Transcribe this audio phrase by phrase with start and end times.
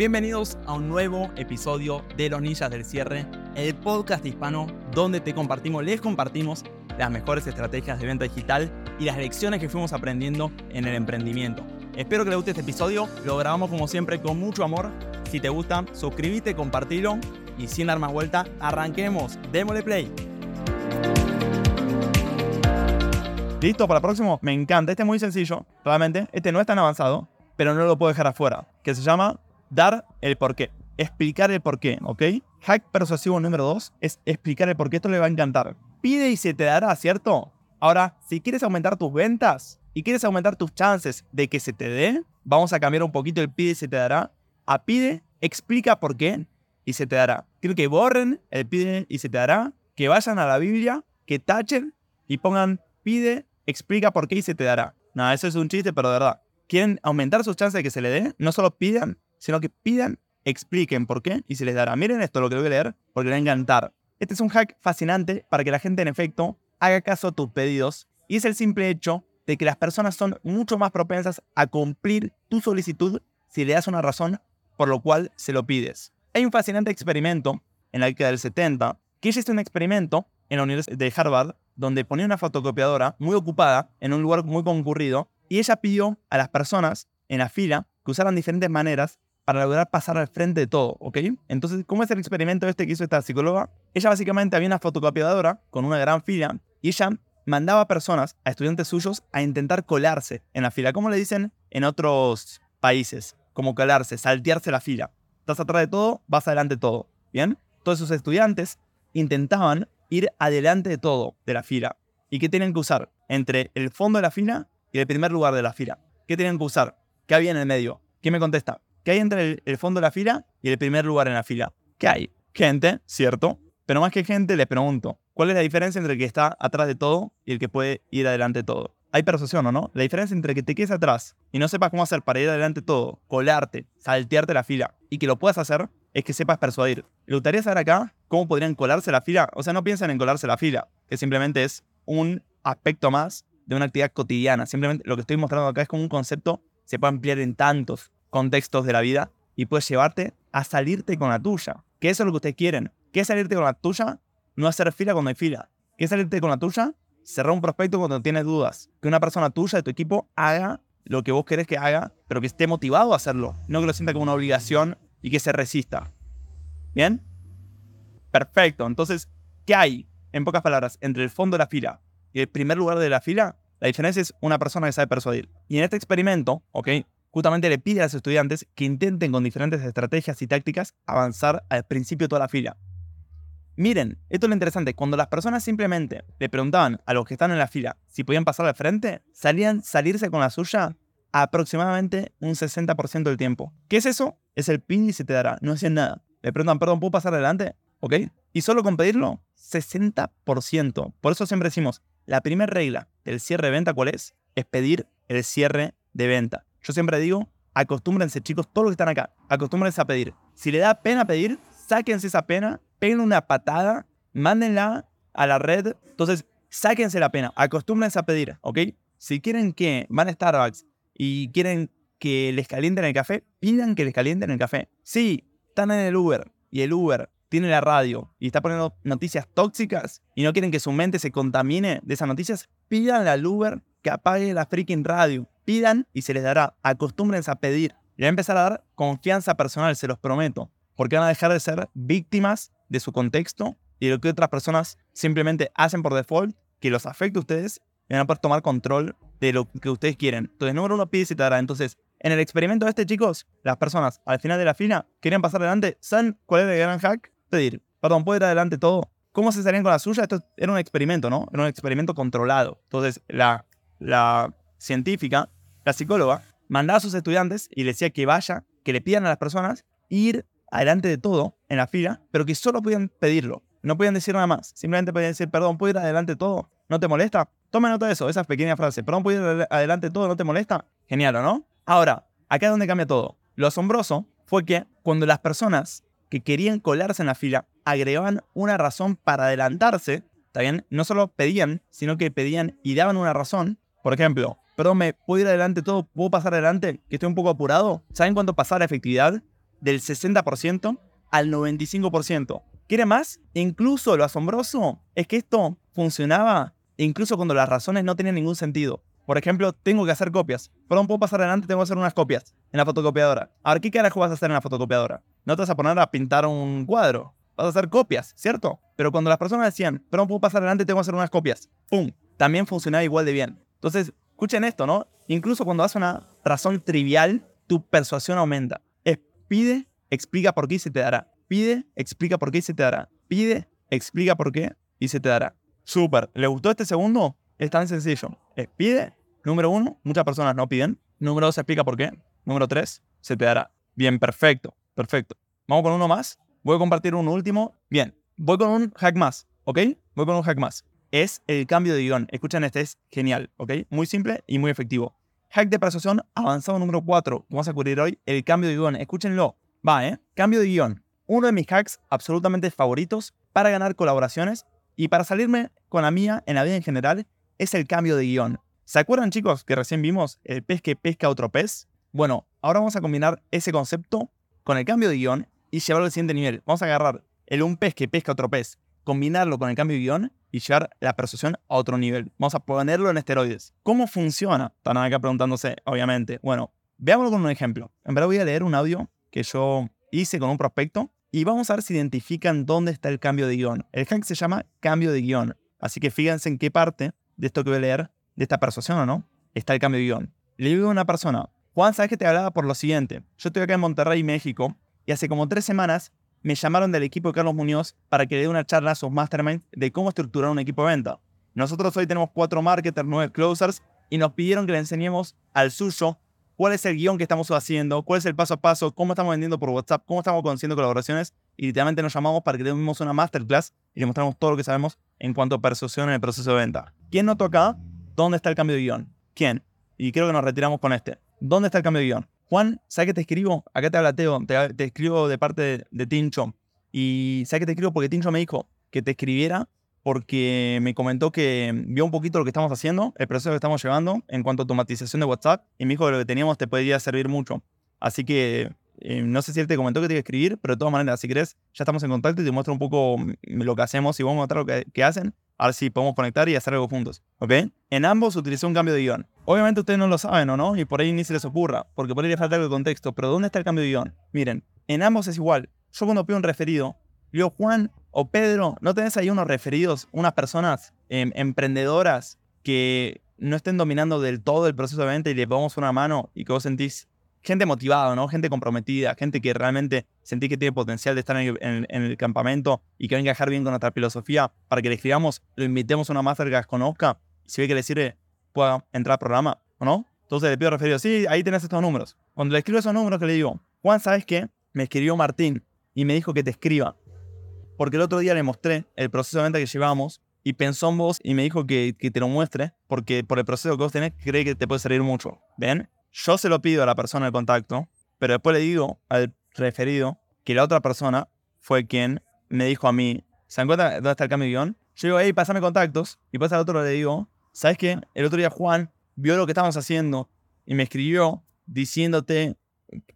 [0.00, 5.34] Bienvenidos a un nuevo episodio de Los Ninjas del Cierre, el podcast hispano donde te
[5.34, 6.64] compartimos, les compartimos
[6.96, 11.62] las mejores estrategias de venta digital y las lecciones que fuimos aprendiendo en el emprendimiento.
[11.94, 14.90] Espero que les guste este episodio, lo grabamos como siempre con mucho amor.
[15.30, 17.18] Si te gusta, suscríbete, compartilo
[17.58, 20.10] y sin dar más vuelta, arranquemos, démosle play.
[23.60, 24.38] ¿Listo para el próximo?
[24.40, 27.98] Me encanta, este es muy sencillo, realmente, este no es tan avanzado, pero no lo
[27.98, 29.38] puedo dejar afuera, que se llama
[29.70, 32.22] dar el porqué, explicar el porqué, ¿ok?
[32.62, 35.76] Hack persuasivo número 2 es explicar el porqué, esto le va a encantar.
[36.02, 37.52] Pide y se te dará, ¿cierto?
[37.78, 41.88] Ahora, si quieres aumentar tus ventas y quieres aumentar tus chances de que se te
[41.88, 44.32] dé, vamos a cambiar un poquito el pide y se te dará
[44.66, 46.46] a pide, explica por qué
[46.84, 47.46] y se te dará.
[47.60, 51.38] Quiero que borren el pide y se te dará, que vayan a la Biblia, que
[51.38, 51.94] tachen
[52.26, 54.94] y pongan pide, explica por qué y se te dará.
[55.14, 56.42] Nada, eso es un chiste, pero de verdad.
[56.68, 60.20] Quieren aumentar sus chances de que se le dé, no solo pidan, sino que pidan,
[60.44, 61.96] expliquen por qué y se les dará.
[61.96, 63.92] Miren esto, lo que voy a leer, porque les va a encantar.
[64.20, 67.50] Este es un hack fascinante para que la gente en efecto haga caso a tus
[67.50, 71.66] pedidos y es el simple hecho de que las personas son mucho más propensas a
[71.66, 74.40] cumplir tu solicitud si le das una razón
[74.76, 76.12] por lo cual se lo pides.
[76.32, 80.64] Hay un fascinante experimento en la década del 70 que hizo un experimento en la
[80.64, 85.58] Universidad de Harvard donde ponía una fotocopiadora muy ocupada en un lugar muy concurrido y
[85.58, 89.18] ella pidió a las personas en la fila que usaran diferentes maneras
[89.50, 91.18] para lograr pasar al frente de todo, ¿ok?
[91.48, 93.68] Entonces, ¿cómo es el experimento este que hizo esta psicóloga?
[93.94, 97.10] Ella básicamente había una fotocopiadora con una gran fila y ella
[97.46, 100.92] mandaba a personas, a estudiantes suyos, a intentar colarse en la fila.
[100.92, 103.34] ¿Cómo le dicen en otros países?
[103.52, 105.10] Como colarse, saltearse la fila.
[105.40, 107.08] Estás atrás de todo, vas adelante de todo.
[107.32, 107.58] ¿Bien?
[107.82, 108.78] Todos esos estudiantes
[109.14, 111.96] intentaban ir adelante de todo de la fila.
[112.30, 113.10] ¿Y qué tenían que usar?
[113.28, 115.98] Entre el fondo de la fila y el primer lugar de la fila.
[116.28, 117.02] ¿Qué tenían que usar?
[117.26, 118.00] ¿Qué había en el medio?
[118.22, 118.80] ¿Quién me contesta?
[119.04, 121.72] ¿Qué hay entre el, fondo de la fila y el primer lugar en la fila?
[121.96, 122.30] ¿Qué hay?
[122.52, 123.58] Gente, ¿cierto?
[123.86, 126.86] Pero más que gente, les pregunto, ¿cuál es la diferencia entre el que está atrás
[126.86, 128.94] de todo y el que puede ir adelante de todo?
[129.10, 129.90] Hay persuasión, ¿o no?
[129.94, 132.80] La diferencia entre que te quedes atrás y no sepas cómo hacer para ir adelante
[132.80, 137.06] de todo, colarte, saltearte la fila y que lo puedas hacer, es que sepas persuadir.
[137.26, 139.48] ¿Le gustaría saber acá cómo podrían colarse la fila?
[139.54, 143.76] O sea, no piensan en colarse la fila, que simplemente es un aspecto más de
[143.76, 144.66] una actividad cotidiana.
[144.66, 148.10] Simplemente lo que estoy mostrando acá es como un concepto se puede ampliar en tantos
[148.30, 151.84] contextos de la vida y puedes llevarte a salirte con la tuya.
[151.98, 152.92] Que eso es lo que ustedes quieren.
[153.12, 154.20] ¿Qué es salirte con la tuya?
[154.56, 155.70] No hacer fila cuando hay fila.
[155.98, 156.94] ¿Qué es salirte con la tuya?
[157.22, 158.88] Cerrar un prospecto cuando tienes dudas.
[159.02, 162.40] Que una persona tuya de tu equipo haga lo que vos querés que haga, pero
[162.40, 163.56] que esté motivado a hacerlo.
[163.68, 166.12] No que lo sienta como una obligación y que se resista.
[166.94, 167.22] ¿Bien?
[168.30, 168.86] Perfecto.
[168.86, 169.28] Entonces,
[169.66, 172.00] ¿qué hay, en pocas palabras, entre el fondo de la fila
[172.32, 173.56] y el primer lugar de la fila?
[173.80, 175.50] La diferencia es una persona que sabe persuadir.
[175.68, 176.88] Y en este experimento, ¿ok?
[177.30, 181.84] Justamente le pide a los estudiantes que intenten con diferentes estrategias y tácticas avanzar al
[181.84, 182.76] principio toda la fila.
[183.76, 184.94] Miren, esto es lo interesante.
[184.94, 188.44] Cuando las personas simplemente le preguntaban a los que están en la fila si podían
[188.44, 190.96] pasar al frente, salían salirse con la suya
[191.32, 193.72] aproximadamente un 60% del tiempo.
[193.88, 194.38] ¿Qué es eso?
[194.54, 195.58] Es el pin y se te dará.
[195.62, 196.22] No hacían nada.
[196.42, 197.76] Le preguntan, perdón, ¿puedo pasar adelante?
[198.00, 198.14] ¿Ok?
[198.52, 201.14] Y solo con pedirlo, 60%.
[201.20, 204.34] Por eso siempre decimos, la primera regla del cierre de venta, ¿cuál es?
[204.56, 206.66] Es pedir el cierre de venta.
[206.82, 210.34] Yo siempre digo, acostúmbrense, chicos, todos los que están acá, acostúmbrense a pedir.
[210.54, 215.94] Si le da pena pedir, sáquense esa pena, peguen una patada, mándenla a la red.
[216.10, 218.78] Entonces, sáquense la pena, acostúmbrense a pedir, ¿ok?
[219.18, 224.04] Si quieren que van a Starbucks y quieren que les calienten el café, pidan que
[224.04, 224.88] les calienten el café.
[225.02, 229.46] Si están en el Uber y el Uber tiene la radio y está poniendo noticias
[229.52, 233.82] tóxicas y no quieren que su mente se contamine de esas noticias, pidan al Uber
[234.02, 235.48] que apague la freaking radio.
[235.64, 236.76] Pidan y se les dará.
[236.82, 237.94] Acostúmbrense a pedir.
[238.20, 240.70] Va a empezar a dar confianza personal, se los prometo.
[240.94, 244.48] Porque van a dejar de ser víctimas de su contexto y de lo que otras
[244.48, 248.62] personas simplemente hacen por default, que los afecte a ustedes y van a poder tomar
[248.62, 250.50] control de lo que ustedes quieren.
[250.52, 251.58] Entonces, número uno, pide y se te dará.
[251.58, 255.62] Entonces, en el experimento este, chicos, las personas al final de la fila querían pasar
[255.62, 255.96] adelante.
[256.00, 257.32] ¿Saben cuál es el gran hack?
[257.50, 259.10] pedir, perdón, ¿puedo ir adelante todo?
[259.32, 260.22] ¿Cómo se salían con la suya?
[260.22, 261.46] Esto era un experimento, ¿no?
[261.52, 262.80] Era un experimento controlado.
[262.84, 263.66] Entonces, la,
[263.98, 265.48] la científica,
[265.84, 269.28] la psicóloga, mandaba a sus estudiantes y le decía que vaya, que le pidan a
[269.28, 273.62] las personas ir adelante de todo en la fila, pero que solo podían pedirlo.
[273.82, 274.72] No podían decir nada más.
[274.74, 276.70] Simplemente podían decir, perdón, ¿puedo ir adelante de todo?
[276.88, 277.48] ¿No te molesta?
[277.70, 279.02] Tome nota de eso, esa pequeña frase.
[279.02, 280.28] Perdón, ¿puedo ir adelante de todo?
[280.28, 280.86] ¿No te molesta?
[281.06, 281.66] Genial, ¿no?
[281.86, 283.38] Ahora, acá es donde cambia todo.
[283.54, 288.76] Lo asombroso fue que cuando las personas que querían colarse en la fila agregaban una
[288.76, 290.86] razón para adelantarse, ¿está bien?
[290.90, 293.78] No solo pedían, sino que pedían y daban una razón.
[294.02, 296.04] Por ejemplo, perdón, ¿me puedo ir adelante todo?
[296.04, 297.02] ¿Puedo pasar adelante?
[297.10, 298.02] Que estoy un poco apurado.
[298.14, 299.42] ¿Saben cuánto pasaba la efectividad
[299.78, 300.98] del 60%
[301.30, 302.62] al 95%.
[302.88, 303.40] ¿Quiere más?
[303.52, 309.02] Incluso lo asombroso es que esto funcionaba incluso cuando las razones no tenían ningún sentido.
[309.26, 310.70] Por ejemplo, tengo que hacer copias.
[310.88, 313.50] Perdón, puedo pasar adelante, tengo que hacer unas copias en la fotocopiadora.
[313.62, 315.22] A ver, ¿qué carajo vas a hacer en la fotocopiadora?
[315.44, 317.34] No te vas a poner a pintar un cuadro.
[317.54, 318.80] Vas a hacer copias, ¿cierto?
[318.96, 321.68] Pero cuando las personas decían, perdón, puedo pasar adelante, tengo que hacer unas copias.
[321.90, 322.10] ¡Pum!
[322.38, 323.62] También funcionaba igual de bien.
[323.74, 325.06] Entonces, escuchen esto, ¿no?
[325.28, 328.80] Incluso cuando das una razón trivial, tu persuasión aumenta.
[329.48, 331.30] Pide, explica por qué y se te dará.
[331.48, 333.10] Pide, explica por qué y se te dará.
[333.26, 335.56] Pide, explica por qué y se te dará.
[335.82, 336.30] Súper.
[336.34, 337.36] ¿Le gustó este segundo?
[337.58, 338.38] Es tan sencillo.
[338.76, 339.12] Pide,
[339.44, 340.98] número uno, muchas personas no piden.
[341.18, 342.12] Número dos, explica por qué.
[342.44, 343.72] Número tres, se te dará.
[343.96, 345.36] Bien, perfecto, perfecto.
[345.66, 346.38] Vamos con uno más.
[346.62, 347.74] Voy a compartir un último.
[347.90, 349.80] Bien, voy con un hack más, ¿ok?
[350.14, 350.84] Voy con un hack más.
[351.12, 352.28] Es el cambio de guion.
[352.30, 353.72] Escuchen este, es genial, ¿ok?
[353.90, 355.16] Muy simple y muy efectivo.
[355.50, 357.46] Hack de persuasión avanzado número 4.
[357.48, 358.94] Vamos a cubrir hoy el cambio de guion.
[358.94, 359.56] Escúchenlo.
[359.86, 360.20] Va, ¿eh?
[360.34, 361.02] Cambio de guion.
[361.26, 366.44] Uno de mis hacks absolutamente favoritos para ganar colaboraciones y para salirme con la mía
[366.46, 367.26] en la vida en general
[367.58, 368.60] es el cambio de guion.
[368.84, 371.88] ¿Se acuerdan chicos que recién vimos el pez que pesca otro pez?
[372.12, 374.30] Bueno, ahora vamos a combinar ese concepto
[374.62, 376.62] con el cambio de guion y llevarlo al siguiente nivel.
[376.66, 380.02] Vamos a agarrar el un pez que pesca otro pez, combinarlo con el cambio de
[380.02, 382.32] guion y llevar la persuasión a otro nivel.
[382.38, 383.74] Vamos a ponerlo en esteroides.
[383.82, 384.72] ¿Cómo funciona?
[384.76, 386.38] Están acá preguntándose, obviamente.
[386.42, 387.92] Bueno, veámoslo con un ejemplo.
[388.04, 391.70] En verdad voy a leer un audio que yo hice con un prospecto y vamos
[391.70, 393.86] a ver si identifican dónde está el cambio de guion.
[393.92, 395.56] El hack se llama cambio de guion.
[395.78, 398.98] Así que fíjense en qué parte de esto que voy a leer, de esta persuasión
[398.98, 399.24] o no,
[399.54, 400.34] está el cambio de guion.
[400.56, 403.22] Le digo a una persona, Juan, ¿sabes que te hablaba por lo siguiente?
[403.38, 404.76] Yo estoy acá en Monterrey, México,
[405.06, 408.42] y hace como tres semanas me llamaron del equipo de Carlos Muñoz para que le
[408.42, 411.20] dé una charla a sus masterminds de cómo estructurar un equipo de venta.
[411.54, 416.18] Nosotros hoy tenemos cuatro marketers, nueve closers, y nos pidieron que le enseñemos al suyo
[416.56, 419.30] cuál es el guion que estamos haciendo, cuál es el paso a paso, cómo estamos
[419.30, 423.12] vendiendo por WhatsApp, cómo estamos consiguiendo colaboraciones, y literalmente nos llamamos para que demos una
[423.12, 426.50] masterclass y le mostramos todo lo que sabemos en cuanto a persuasión en el proceso
[426.50, 426.92] de venta.
[427.10, 427.76] ¿Quién notó acá?
[428.16, 429.12] ¿Dónde está el cambio de guion?
[429.34, 429.62] ¿Quién?
[429.98, 431.18] Y creo que nos retiramos con este.
[431.40, 432.28] ¿Dónde está el cambio de guion?
[432.50, 433.62] Juan, ¿sabes qué te escribo?
[433.72, 436.52] Acá te habla Teo, te, escribo de parte de, Tincho.
[436.90, 437.92] Y ¿sabes qué te escribo?
[437.92, 439.68] Porque Tincho me dijo que te escribiera
[440.02, 443.80] porque me comentó que vio un poquito lo que estamos haciendo, el proceso que estamos
[443.80, 446.66] llevando en cuanto a automatización de WhatsApp, y me dijo que lo que teníamos te
[446.66, 447.62] podría servir mucho.
[448.00, 450.74] Así que eh, no sé si él te comentó que te iba a escribir, pero
[450.74, 453.76] de todas maneras, si querés, ya estamos en contacto y te muestro un poco lo
[453.76, 455.34] que hacemos y vamos a mostrar lo que, hacen.
[455.60, 457.22] A ver si podemos conectar y hacer algo juntos.
[457.38, 457.52] ¿Ok?
[457.90, 459.26] En ambos utilicé un cambio de guion.
[459.44, 462.24] Obviamente ustedes no lo saben no, y por ahí ni se les ocurra, porque por
[462.24, 463.12] ahí les falta algo de contexto.
[463.12, 464.14] Pero ¿dónde está el cambio de guion?
[464.32, 465.68] Miren, en ambos es igual.
[465.92, 466.96] Yo cuando pido un referido,
[467.30, 473.54] digo, Juan o Pedro, ¿no tenés ahí unos referidos, unas personas em, emprendedoras que no
[473.54, 476.54] estén dominando del todo el proceso de venta y le pongamos una mano y que
[476.54, 477.06] vos sentís
[477.42, 478.28] gente motivada, ¿no?
[478.28, 483.08] Gente comprometida, gente que realmente sentí que tiene potencial de estar en el, campamento y
[483.08, 486.12] que venga a encajar bien con nuestra filosofía para que le escribamos, lo invitemos a
[486.12, 488.16] una masterclass, conozca, y si ve que le sirve,
[488.52, 490.06] pueda entrar al programa, ¿o no?
[490.22, 492.16] Entonces le pido referido, sí, ahí tenés estos números.
[492.34, 494.48] Cuando le escribo esos números, que le digo, Juan, ¿sabes qué?
[494.72, 495.64] Me escribió Martín
[495.94, 496.96] y me dijo que te escriba.
[497.76, 500.98] Porque el otro día le mostré el proceso de venta que llevamos y pensó en
[500.98, 503.92] vos y me dijo que, que te lo muestre porque por el proceso que vos
[503.92, 505.38] tenés cree que te puede servir mucho.
[505.56, 505.88] ¿Ven?
[506.12, 510.20] Yo se lo pido a la persona de contacto, pero después le digo al referido
[510.44, 514.30] que la otra persona fue quien me dijo a mí, ¿se cuenta dónde está el
[514.30, 514.76] cambio de guion?
[514.96, 516.18] Yo digo, hey, pásame contactos.
[516.32, 518.00] Y pasa al otro le digo, ¿sabes qué?
[518.14, 520.28] El otro día Juan vio lo que estábamos haciendo
[520.66, 522.56] y me escribió diciéndote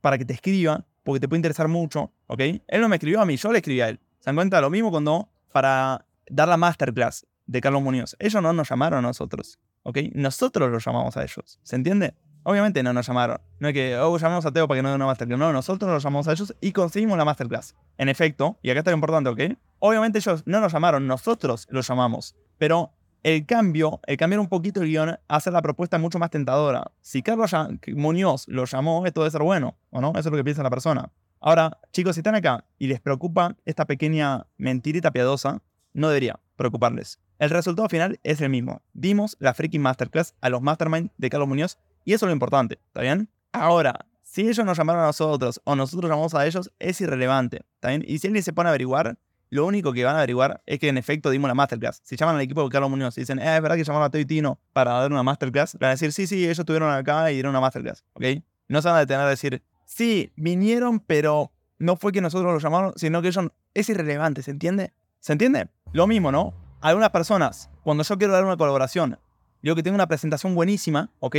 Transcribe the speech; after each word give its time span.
para 0.01 0.19
que 0.19 0.25
te 0.25 0.35
escriba, 0.35 0.87
porque 1.03 1.21
te 1.21 1.29
puede 1.29 1.39
interesar 1.39 1.69
mucho, 1.69 2.13
¿ok? 2.27 2.41
Él 2.41 2.81
no 2.81 2.89
me 2.89 2.97
escribió 2.97 3.21
a 3.21 3.27
mí, 3.27 3.37
yo 3.37 3.53
le 3.53 3.59
escribí 3.59 3.81
a 3.81 3.89
él. 3.89 4.01
¿Se 4.21 4.27
dan 4.27 4.37
cuenta? 4.37 4.61
Lo 4.61 4.71
mismo 4.71 4.91
cuando 4.91 5.29
para 5.53 6.07
dar 6.29 6.49
la 6.49 6.57
masterclass 6.57 7.27
de 7.47 7.61
Carlos 7.61 7.83
Muñoz. 7.83 8.17
Ellos 8.19 8.43
no 8.43 8.53
nos 8.53 8.69
llamaron 8.69 9.01
a 9.01 9.03
nosotros, 9.03 9.59
¿ok? 9.83 9.99
Nosotros 10.15 10.71
los 10.71 10.85
llamamos 10.85 11.17
a 11.17 11.23
ellos. 11.23 11.59
¿Se 11.63 11.77
entiende? 11.77 12.15
Obviamente 12.45 12.83
no 12.83 12.93
nos 12.93 13.07
llamaron. 13.07 13.39
No 13.59 13.69
es 13.69 13.75
que, 13.75 13.97
oh, 13.97 14.17
llamamos 14.19 14.45
a 14.45 14.53
Teo 14.53 14.69
para 14.69 14.79
que 14.79 14.83
nos 14.83 14.93
dé 14.93 14.97
una 14.97 15.07
masterclass. 15.07 15.39
No, 15.39 15.53
nosotros 15.53 15.91
los 15.91 16.03
llamamos 16.03 16.29
a 16.29 16.33
ellos 16.33 16.55
y 16.61 16.73
conseguimos 16.73 17.17
la 17.17 17.25
masterclass. 17.25 17.75
En 17.97 18.11
efecto, 18.11 18.59
y 18.63 18.71
acá 18.71 18.81
está 18.81 18.91
lo 18.91 18.97
importante, 18.97 19.31
¿ok? 19.31 19.59
Obviamente 19.79 20.19
ellos 20.19 20.43
no 20.47 20.61
nos 20.61 20.73
llamaron, 20.73 21.07
nosotros 21.07 21.67
los 21.71 21.89
llamamos. 21.89 22.37
Pero 22.59 22.93
el 23.23 23.47
cambio, 23.47 24.01
el 24.07 24.19
cambiar 24.19 24.41
un 24.41 24.49
poquito 24.49 24.83
el 24.83 24.89
guion, 24.89 25.19
hace 25.27 25.51
la 25.51 25.63
propuesta 25.63 25.97
mucho 25.97 26.19
más 26.19 26.29
tentadora. 26.29 26.93
Si 27.01 27.23
Carlos 27.23 27.51
Muñoz 27.95 28.47
lo 28.49 28.67
llamó, 28.67 29.07
esto 29.07 29.23
debe 29.23 29.31
ser 29.31 29.43
bueno, 29.43 29.79
¿o 29.89 30.03
no? 30.03 30.11
Eso 30.11 30.21
es 30.21 30.27
lo 30.27 30.37
que 30.37 30.45
piensa 30.45 30.63
la 30.63 30.71
persona. 30.71 31.11
Ahora, 31.41 31.79
chicos, 31.93 32.17
si 32.17 32.21
están 32.21 32.35
acá 32.35 32.67
y 32.79 32.89
les 32.89 33.01
preocupa 33.01 33.57
esta 33.65 33.87
pequeña 33.87 34.47
mentirita 34.59 35.11
piadosa, 35.11 35.63
no 35.95 36.09
debería 36.09 36.39
preocuparles. 36.57 37.19
El 37.39 37.51
resultado 37.51 37.89
final 37.89 38.21
es 38.23 38.41
el 38.41 38.51
mismo. 38.51 38.83
Dimos 38.93 39.37
la 39.41 39.55
freaking 39.55 39.83
masterclass 39.83 40.35
a 40.41 40.51
los 40.51 40.63
mastermind 40.63 41.11
de 41.17 41.31
Carlos 41.31 41.49
Muñoz 41.49 41.79
y 42.05 42.13
eso 42.13 42.27
es 42.27 42.29
lo 42.29 42.33
importante, 42.33 42.81
¿está 42.87 43.01
bien? 43.03 43.29
Ahora, 43.53 44.07
si 44.23 44.43
ellos 44.49 44.65
nos 44.67 44.77
llamaron 44.77 45.03
a 45.03 45.07
nosotros 45.07 45.61
o 45.65 45.77
nosotros 45.77 46.11
llamamos 46.11 46.35
a 46.35 46.47
ellos, 46.47 46.71
es 46.79 47.01
irrelevante, 47.01 47.63
¿está 47.75 47.89
bien? 47.89 48.05
Y 48.07 48.19
si 48.19 48.27
alguien 48.27 48.43
se 48.43 48.53
pone 48.53 48.69
a 48.69 48.71
averiguar, 48.71 49.17
lo 49.51 49.67
único 49.67 49.93
que 49.93 50.05
van 50.05 50.17
a 50.17 50.19
averiguar 50.19 50.63
es 50.67 50.81
que 50.81 50.89
en 50.89 50.99
efecto 50.99 51.31
dimos 51.31 51.47
la 51.47 51.55
masterclass. 51.55 52.01
Si 52.03 52.17
llaman 52.17 52.35
al 52.37 52.43
equipo 52.43 52.65
de 52.65 52.69
Carlos 52.71 52.91
Muñoz 52.91 53.17
y 53.17 53.21
dicen, 53.21 53.39
eh, 53.39 53.55
es 53.57 53.63
verdad 53.63 53.77
que 53.77 53.85
llamaron 53.85 54.07
a 54.07 54.11
Teo 54.11 54.21
y 54.21 54.25
Tino 54.25 54.59
para 54.73 54.93
dar 54.95 55.13
una 55.13 55.23
masterclass, 55.23 55.79
van 55.79 55.89
a 55.89 55.91
decir, 55.93 56.13
sí, 56.13 56.27
sí, 56.27 56.45
ellos 56.45 56.59
estuvieron 56.59 56.93
acá 56.93 57.31
y 57.31 57.35
dieron 57.35 57.51
una 57.51 57.61
masterclass, 57.61 58.05
¿ok? 58.15 58.25
No 58.67 58.83
se 58.83 58.89
van 58.89 58.97
a 58.97 59.01
detener 59.01 59.25
a 59.25 59.29
decir, 59.29 59.63
sí, 59.85 60.33
vinieron, 60.35 60.99
pero 60.99 61.53
no 61.79 61.95
fue 61.97 62.11
que 62.11 62.21
nosotros 62.21 62.53
los 62.53 62.63
llamamos, 62.63 62.95
sino 62.97 63.23
que 63.23 63.29
ellos... 63.29 63.53
Es 63.75 63.89
irrelevante, 63.89 64.43
¿se 64.43 64.53
entiende? 64.53 64.93
¿Se 65.21 65.33
entiende? 65.33 65.69
Lo 65.93 66.07
mismo, 66.07 66.33
¿no? 66.33 66.55
Algunas 66.81 67.11
personas, 67.11 67.71
cuando 67.83 68.03
yo 68.05 68.19
quiero 68.19 68.33
dar 68.33 68.45
una 68.45 68.57
colaboración, 68.57 69.19
digo 69.63 69.75
que 69.75 69.83
tengo 69.83 69.95
una 69.95 70.07
presentación 70.07 70.55
buenísima, 70.55 71.11
¿ok? 71.21 71.37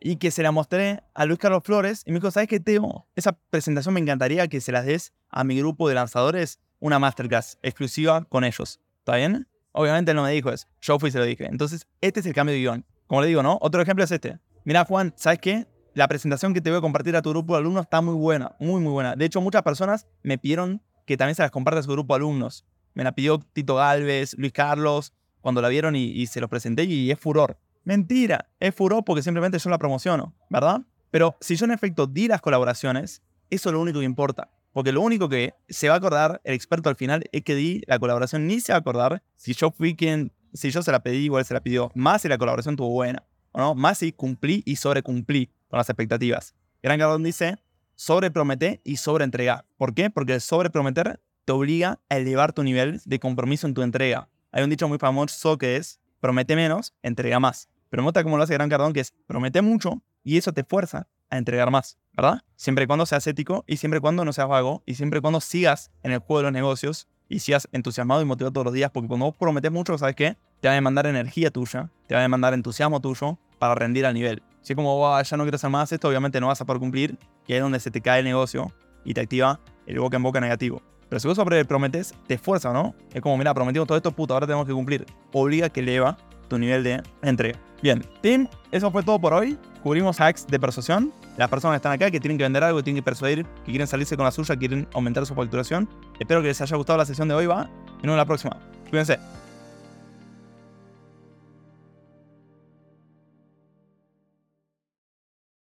Y 0.00 0.16
que 0.16 0.30
se 0.30 0.42
la 0.42 0.52
mostré 0.52 1.02
a 1.14 1.24
Luis 1.24 1.38
Carlos 1.38 1.62
Flores 1.64 2.02
y 2.06 2.12
me 2.12 2.18
dijo, 2.18 2.30
¿sabes 2.30 2.48
qué, 2.48 2.60
Teo? 2.60 3.06
Esa 3.16 3.32
presentación 3.50 3.94
me 3.94 4.00
encantaría 4.00 4.46
que 4.48 4.60
se 4.60 4.72
las 4.72 4.86
des 4.86 5.12
a 5.30 5.44
mi 5.44 5.58
grupo 5.58 5.88
de 5.88 5.94
lanzadores, 5.94 6.60
una 6.80 6.98
masterclass 6.98 7.58
exclusiva 7.62 8.24
con 8.24 8.44
ellos. 8.44 8.80
¿Está 9.00 9.16
bien? 9.16 9.48
Obviamente 9.72 10.12
él 10.12 10.16
no 10.16 10.22
me 10.22 10.32
dijo 10.32 10.50
eso. 10.50 10.66
Yo 10.80 10.98
fui 10.98 11.08
y 11.08 11.12
se 11.12 11.18
lo 11.18 11.24
dije. 11.24 11.46
Entonces, 11.46 11.86
este 12.00 12.20
es 12.20 12.26
el 12.26 12.34
cambio 12.34 12.54
de 12.54 12.60
guion. 12.60 12.84
Como 13.06 13.22
le 13.22 13.28
digo, 13.28 13.42
¿no? 13.42 13.58
Otro 13.60 13.80
ejemplo 13.82 14.04
es 14.04 14.10
este. 14.10 14.38
Mira, 14.64 14.84
Juan, 14.84 15.12
¿sabes 15.16 15.38
qué? 15.40 15.66
La 15.94 16.06
presentación 16.08 16.54
que 16.54 16.60
te 16.60 16.70
voy 16.70 16.78
a 16.78 16.80
compartir 16.80 17.16
a 17.16 17.22
tu 17.22 17.30
grupo 17.30 17.54
de 17.54 17.60
alumnos 17.60 17.84
está 17.84 18.00
muy 18.00 18.14
buena, 18.14 18.54
muy, 18.60 18.80
muy 18.80 18.92
buena. 18.92 19.16
De 19.16 19.24
hecho, 19.24 19.40
muchas 19.40 19.62
personas 19.62 20.06
me 20.22 20.38
pidieron 20.38 20.82
que 21.06 21.16
también 21.16 21.34
se 21.34 21.42
las 21.42 21.50
comparte 21.50 21.80
a 21.80 21.82
su 21.82 21.90
grupo 21.90 22.14
de 22.14 22.18
alumnos. 22.18 22.64
Me 22.94 23.02
la 23.02 23.12
pidió 23.12 23.38
Tito 23.38 23.76
Galvez, 23.76 24.34
Luis 24.36 24.52
Carlos, 24.52 25.12
cuando 25.40 25.62
la 25.62 25.68
vieron 25.68 25.96
y, 25.96 26.04
y 26.04 26.26
se 26.26 26.40
los 26.40 26.50
presenté 26.50 26.84
y 26.84 27.10
es 27.10 27.18
furor. 27.18 27.58
Mentira, 27.84 28.50
es 28.60 28.74
furor 28.74 29.04
porque 29.04 29.22
simplemente 29.22 29.58
yo 29.58 29.70
la 29.70 29.78
promociono, 29.78 30.34
¿verdad? 30.50 30.82
Pero 31.10 31.36
si 31.40 31.56
yo 31.56 31.64
en 31.64 31.72
efecto 31.72 32.06
di 32.06 32.28
las 32.28 32.40
colaboraciones, 32.40 33.22
eso 33.50 33.68
es 33.68 33.72
lo 33.72 33.80
único 33.80 34.00
que 34.00 34.04
importa. 34.04 34.50
Porque 34.72 34.92
lo 34.92 35.00
único 35.00 35.28
que 35.28 35.54
se 35.68 35.88
va 35.88 35.94
a 35.94 35.98
acordar 35.98 36.40
el 36.44 36.54
experto 36.54 36.88
al 36.88 36.96
final 36.96 37.24
es 37.32 37.42
que 37.42 37.54
di 37.54 37.82
la 37.86 37.98
colaboración, 37.98 38.46
ni 38.46 38.60
se 38.60 38.72
va 38.72 38.76
a 38.76 38.80
acordar 38.80 39.22
si 39.36 39.54
yo 39.54 39.70
fui 39.70 39.96
quien, 39.96 40.32
si 40.52 40.70
yo 40.70 40.82
se 40.82 40.92
la 40.92 41.02
pedí 41.02 41.28
él 41.28 41.44
se 41.44 41.54
la 41.54 41.60
pidió, 41.60 41.90
más 41.94 42.22
si 42.22 42.28
la 42.28 42.38
colaboración 42.38 42.76
tuvo 42.76 42.90
buena, 42.90 43.24
¿o 43.52 43.58
no? 43.58 43.74
Más 43.74 43.98
si 43.98 44.12
cumplí 44.12 44.62
y 44.66 44.76
sobrecumplí 44.76 45.50
con 45.68 45.78
las 45.78 45.88
expectativas. 45.88 46.54
Gran 46.82 46.98
Cardón 46.98 47.24
dice, 47.24 47.56
sobrepromete 47.94 48.80
y 48.84 48.98
sobreentregar. 48.98 49.64
¿Por 49.76 49.94
qué? 49.94 50.10
Porque 50.10 50.34
el 50.34 50.40
sobreprometer 50.40 51.20
te 51.44 51.52
obliga 51.52 52.00
a 52.08 52.18
elevar 52.18 52.52
tu 52.52 52.62
nivel 52.62 53.00
de 53.04 53.18
compromiso 53.18 53.66
en 53.66 53.74
tu 53.74 53.82
entrega. 53.82 54.28
Hay 54.52 54.62
un 54.62 54.70
dicho 54.70 54.86
muy 54.86 54.98
famoso 54.98 55.58
que 55.58 55.76
es, 55.76 55.98
promete 56.20 56.56
menos, 56.56 56.94
entrega 57.02 57.40
más. 57.40 57.68
Pero 57.90 58.02
nota 58.02 58.22
cómo 58.22 58.36
lo 58.36 58.42
hace 58.42 58.54
Gran 58.54 58.68
Cardón, 58.68 58.92
que 58.92 59.00
es, 59.00 59.14
promete 59.26 59.62
mucho 59.62 60.02
y 60.24 60.36
eso 60.36 60.52
te 60.52 60.64
fuerza 60.64 61.08
a 61.30 61.38
entregar 61.38 61.70
más, 61.70 61.98
¿verdad? 62.12 62.42
Siempre 62.56 62.84
y 62.84 62.86
cuando 62.86 63.06
seas 63.06 63.26
ético 63.26 63.64
y 63.66 63.76
siempre 63.78 63.98
y 63.98 64.00
cuando 64.00 64.24
no 64.24 64.32
seas 64.32 64.48
vago 64.48 64.82
y 64.86 64.94
siempre 64.94 65.18
y 65.18 65.22
cuando 65.22 65.40
sigas 65.40 65.90
en 66.02 66.12
el 66.12 66.18
juego 66.18 66.38
de 66.38 66.42
los 66.44 66.52
negocios 66.52 67.08
y 67.28 67.40
sigas 67.40 67.68
entusiasmado 67.72 68.22
y 68.22 68.24
motivado 68.24 68.52
todos 68.52 68.64
los 68.66 68.74
días, 68.74 68.90
porque 68.90 69.08
cuando 69.08 69.26
vos 69.26 69.34
prometes 69.36 69.70
mucho, 69.70 69.96
¿sabes 69.98 70.16
qué? 70.16 70.36
Te 70.60 70.68
va 70.68 70.72
a 70.72 70.74
demandar 70.74 71.06
energía 71.06 71.50
tuya, 71.50 71.90
te 72.06 72.14
va 72.14 72.20
a 72.20 72.22
demandar 72.22 72.54
entusiasmo 72.54 73.00
tuyo 73.00 73.38
para 73.58 73.74
rendir 73.74 74.06
al 74.06 74.14
nivel. 74.14 74.42
Si 74.62 74.74
como 74.74 75.20
ya 75.22 75.36
no 75.36 75.44
quiero 75.44 75.56
hacer 75.56 75.70
más 75.70 75.92
esto, 75.92 76.08
obviamente 76.08 76.40
no 76.40 76.48
vas 76.48 76.60
a 76.60 76.64
poder 76.64 76.80
cumplir, 76.80 77.18
y 77.46 77.54
es 77.54 77.60
donde 77.60 77.80
se 77.80 77.90
te 77.90 78.00
cae 78.00 78.20
el 78.20 78.24
negocio 78.24 78.72
y 79.04 79.14
te 79.14 79.20
activa 79.20 79.60
el 79.86 80.00
boca 80.00 80.16
en 80.16 80.22
boca 80.22 80.40
negativo. 80.40 80.82
Pero 81.08 81.20
si 81.20 81.28
vos 81.28 81.38
prometes, 81.66 82.14
te 82.26 82.34
esfuerza, 82.34 82.72
¿no? 82.72 82.94
Es 83.12 83.22
como, 83.22 83.36
mira, 83.38 83.54
prometimos 83.54 83.86
todo 83.86 83.96
esto, 83.96 84.12
puto, 84.12 84.34
ahora 84.34 84.46
tenemos 84.46 84.66
que 84.66 84.72
cumplir. 84.72 85.06
Obliga 85.32 85.68
que 85.68 85.80
eleva 85.80 86.18
tu 86.48 86.58
nivel 86.58 86.82
de 86.82 87.02
entrega. 87.22 87.58
Bien, 87.82 88.04
team, 88.20 88.48
eso 88.72 88.90
fue 88.90 89.02
todo 89.02 89.18
por 89.18 89.32
hoy. 89.32 89.56
Cubrimos 89.82 90.20
hacks 90.20 90.46
de 90.46 90.58
persuasión. 90.58 91.12
Las 91.36 91.48
personas 91.48 91.74
que 91.74 91.76
están 91.76 91.92
acá, 91.92 92.10
que 92.10 92.18
tienen 92.18 92.36
que 92.36 92.44
vender 92.44 92.64
algo, 92.64 92.78
que 92.78 92.82
tienen 92.82 93.02
que 93.02 93.04
persuadir, 93.04 93.46
que 93.64 93.70
quieren 93.70 93.86
salirse 93.86 94.16
con 94.16 94.24
la 94.24 94.32
suya, 94.32 94.56
quieren 94.56 94.88
aumentar 94.92 95.24
su 95.24 95.34
facturación. 95.34 95.88
Espero 96.18 96.42
que 96.42 96.48
les 96.48 96.60
haya 96.60 96.76
gustado 96.76 96.98
la 96.98 97.06
sesión 97.06 97.28
de 97.28 97.34
hoy, 97.34 97.46
va. 97.46 97.70
Y 97.86 97.88
nos 97.88 98.02
vemos 98.02 98.16
la 98.16 98.26
próxima. 98.26 98.56
Cuídense. 98.90 99.18